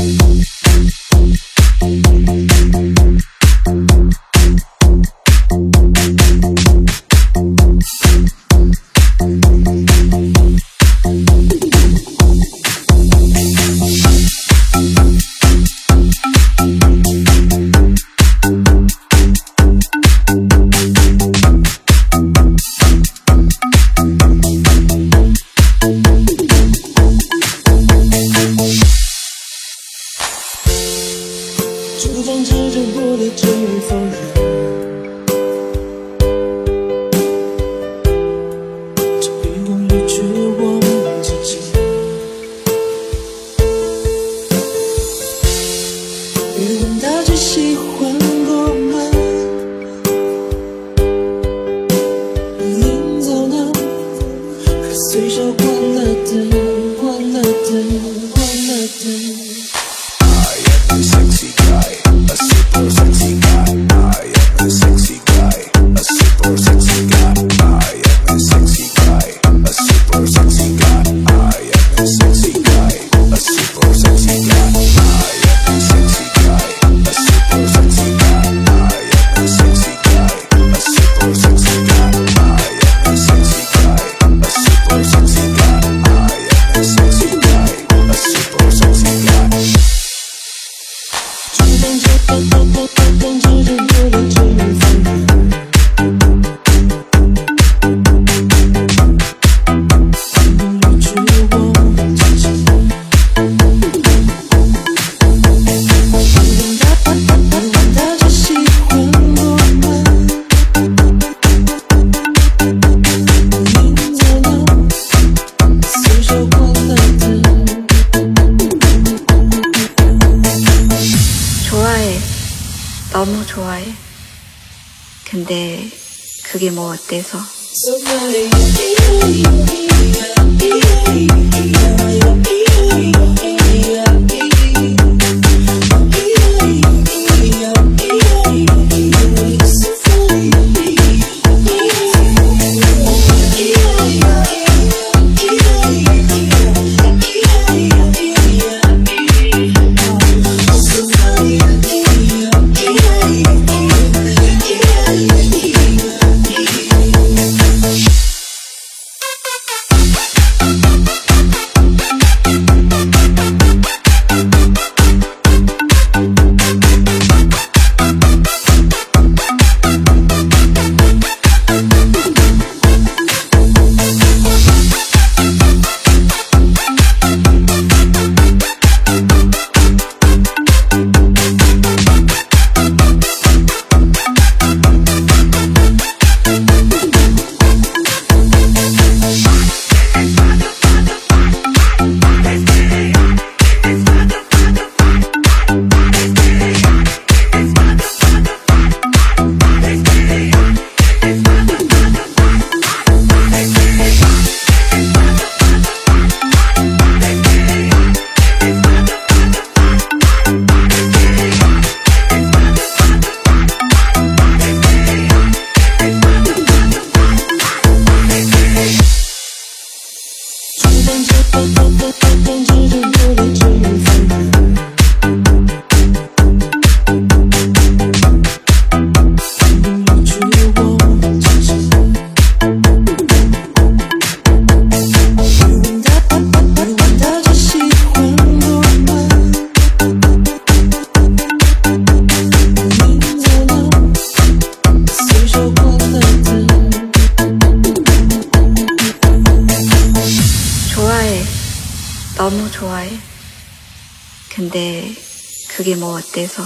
[0.00, 0.49] Bye.
[126.60, 127.38] 그게 뭐 어때서?
[256.40, 256.64] 没错。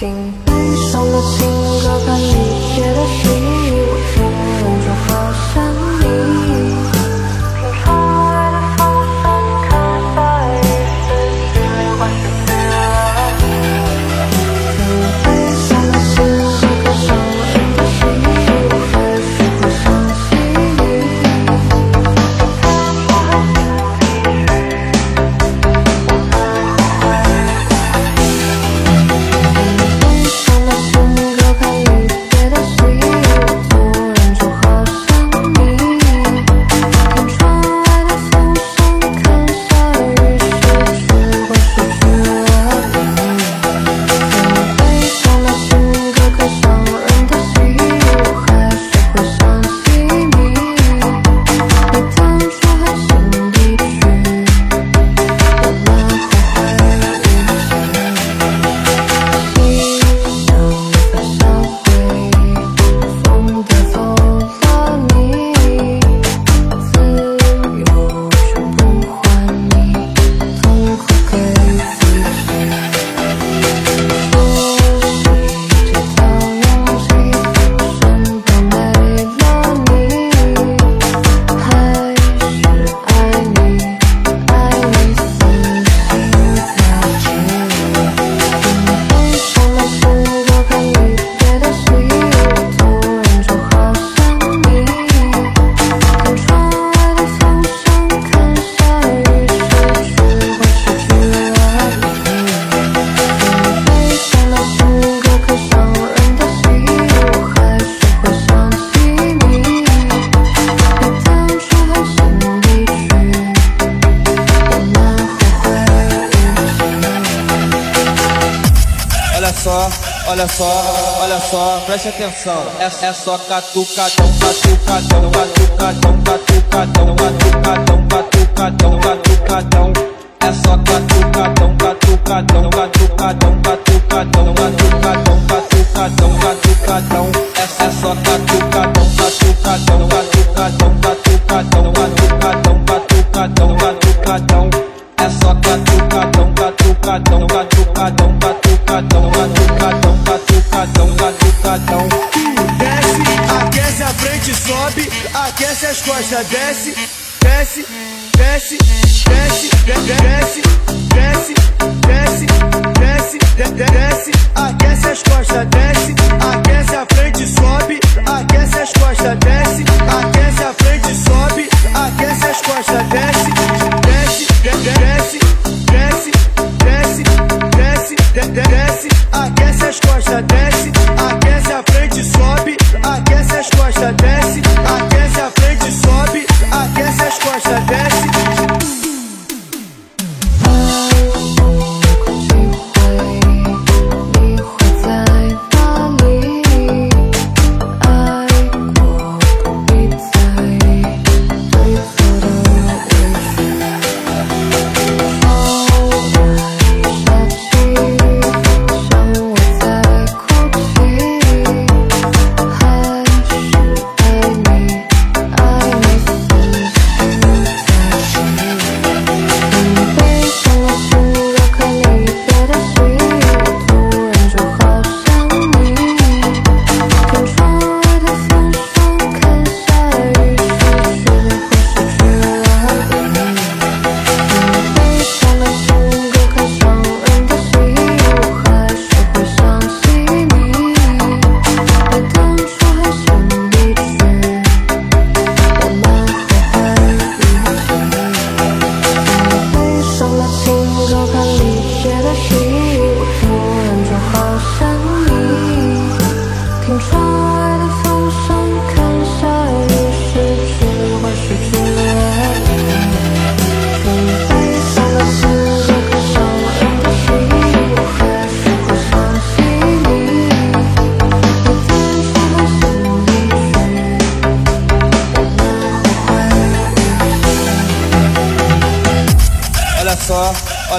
[0.00, 0.08] 听
[0.46, 0.52] 悲
[0.90, 1.46] 伤的情
[1.82, 2.39] 歌，看。
[119.62, 119.90] só,
[120.26, 122.62] olha só, olha só, preste atenção.
[122.78, 129.92] É, é só catucadão, catucadão, catucadão, catucadão, catucadão, catucadão, catucadão.
[130.40, 137.30] É só catucadão, catucadão, catucadão, catucadão, catucadão, catucadão, catucadão.
[137.54, 144.70] É, é só catucadão, catucadão, catucadão, catucadão, catucadão, catucadão, catucadão.
[145.18, 148.59] É só catucadão, catucadão, catucadão, catucadão
[149.00, 152.08] batucadão, batucadão, batucadão, batucadão.
[152.78, 153.22] Desce,
[153.62, 156.94] aquece a frente, sobe, aquece as costas, desce,
[157.40, 157.86] desce,
[158.36, 158.78] desce,
[159.24, 160.62] desce, desce,
[161.14, 161.54] desce,
[162.06, 162.44] desce,
[162.98, 163.38] desce,
[163.72, 170.74] desce, aquece as costas, desce, aquece a frente, sobe, aquece as costas, desce, aquece a
[170.74, 173.69] frente, sobe, aquece as costas, desce.
[180.30, 180.79] suggest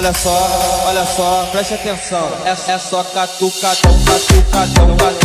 [0.02, 2.28] olha só, olha só, preste atenção.
[2.44, 5.21] É, é só catucadão, catucadão, catucadão.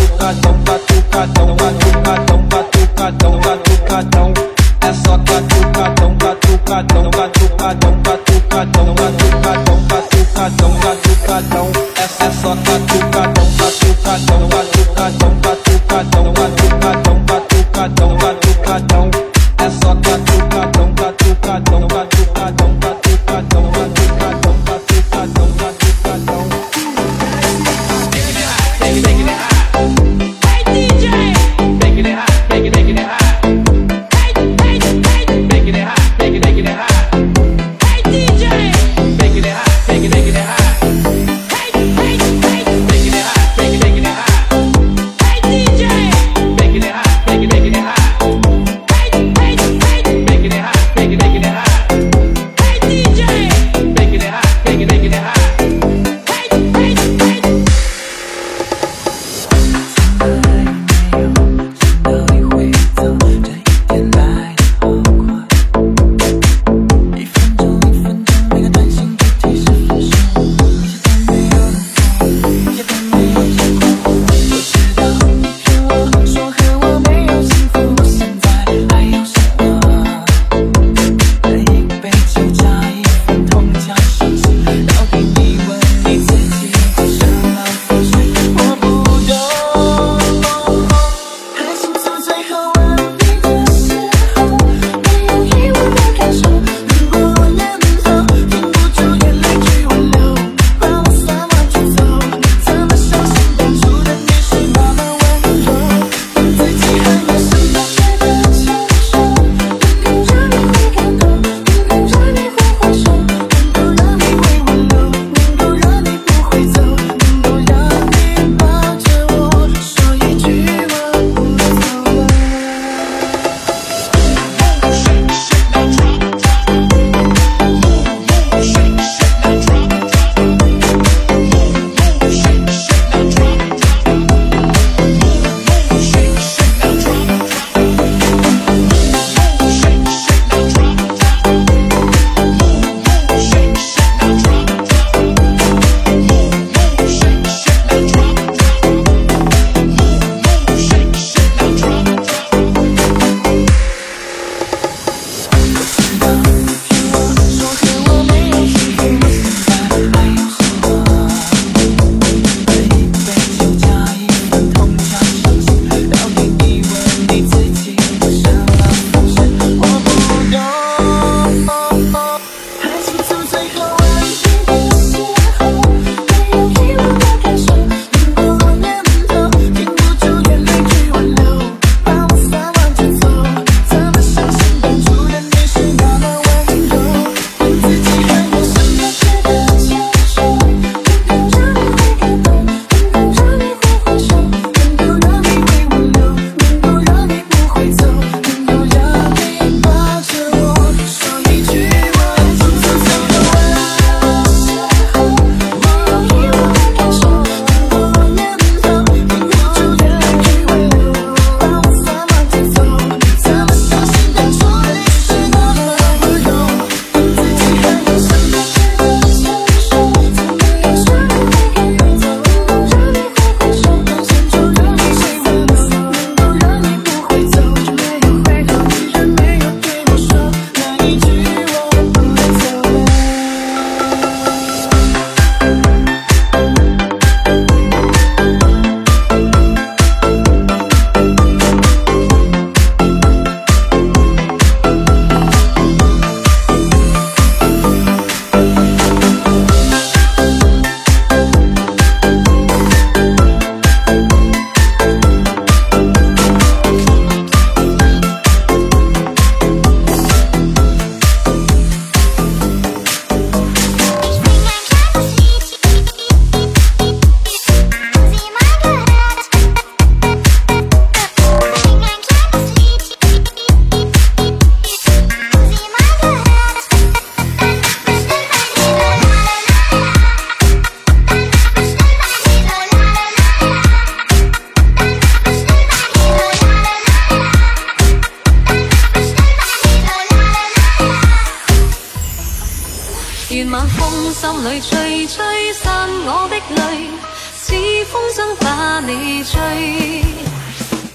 [294.70, 297.07] 里吹吹散我的泪，
[297.55, 297.74] 似
[298.11, 299.53] 风筝把你追。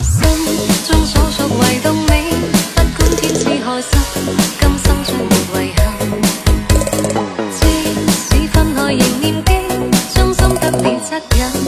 [0.01, 0.17] 心
[0.87, 2.13] 中所属唯独你，
[2.75, 3.91] 不管天使何心，
[4.59, 5.11] 今生将
[5.53, 5.81] 没遗憾。
[7.53, 7.61] 即
[8.11, 9.51] 使分开仍念记，
[10.15, 11.62] 将心给你恻隐。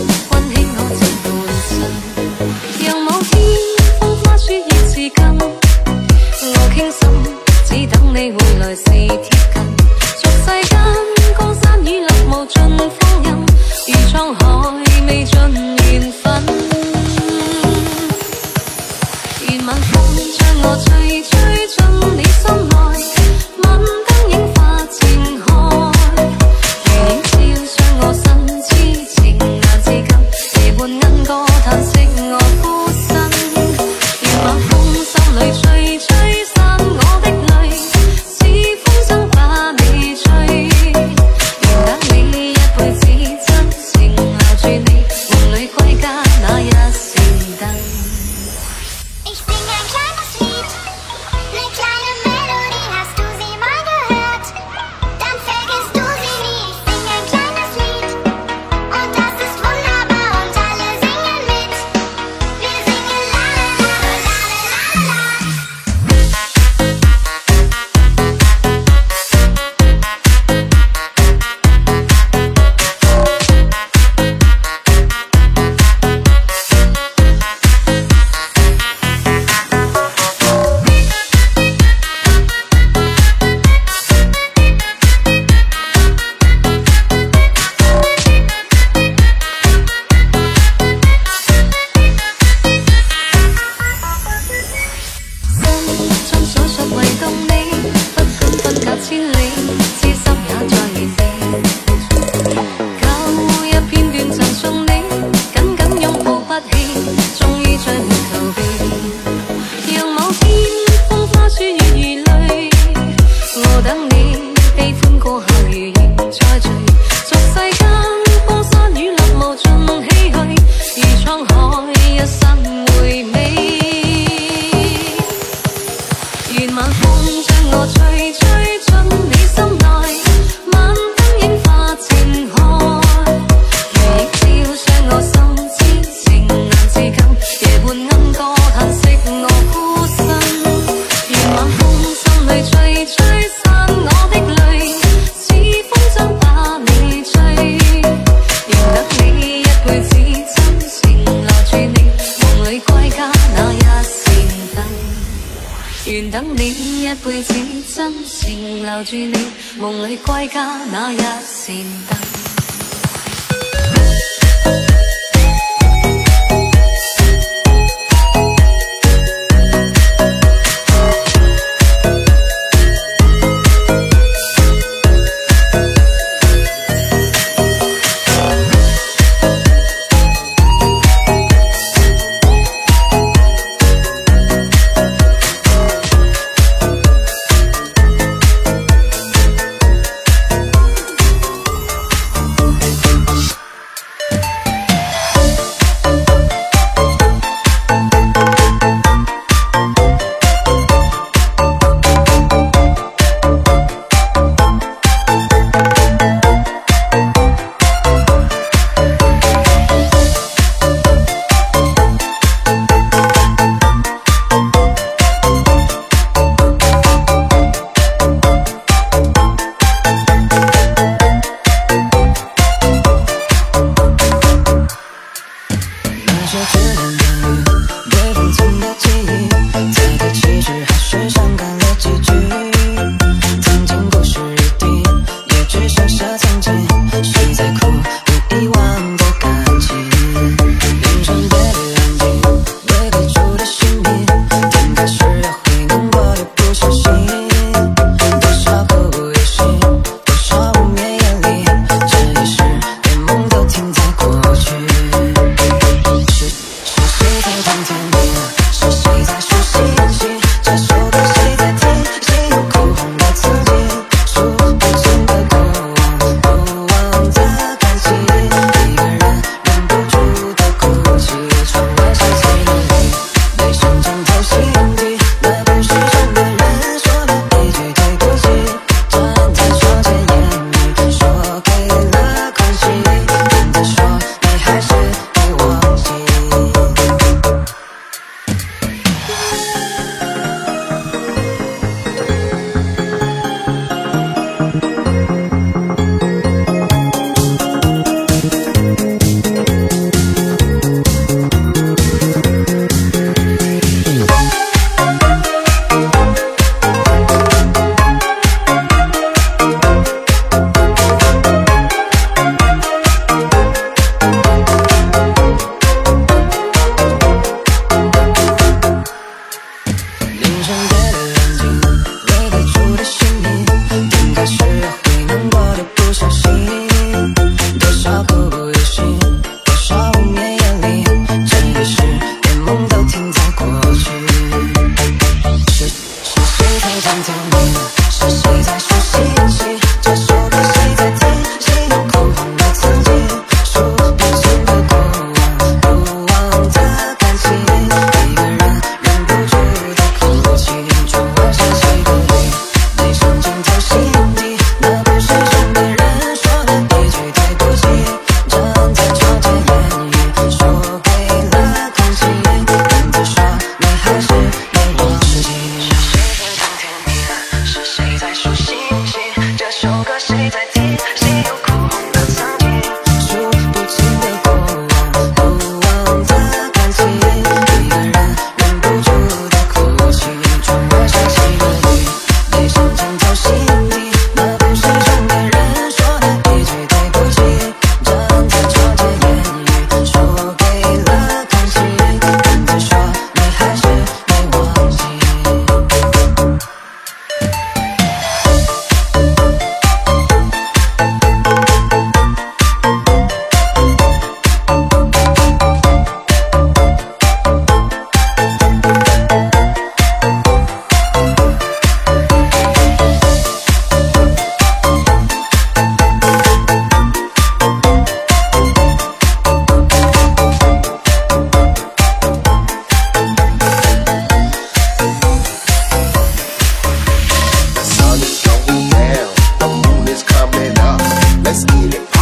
[430.68, 430.96] together.
[431.42, 432.13] Let's eat it.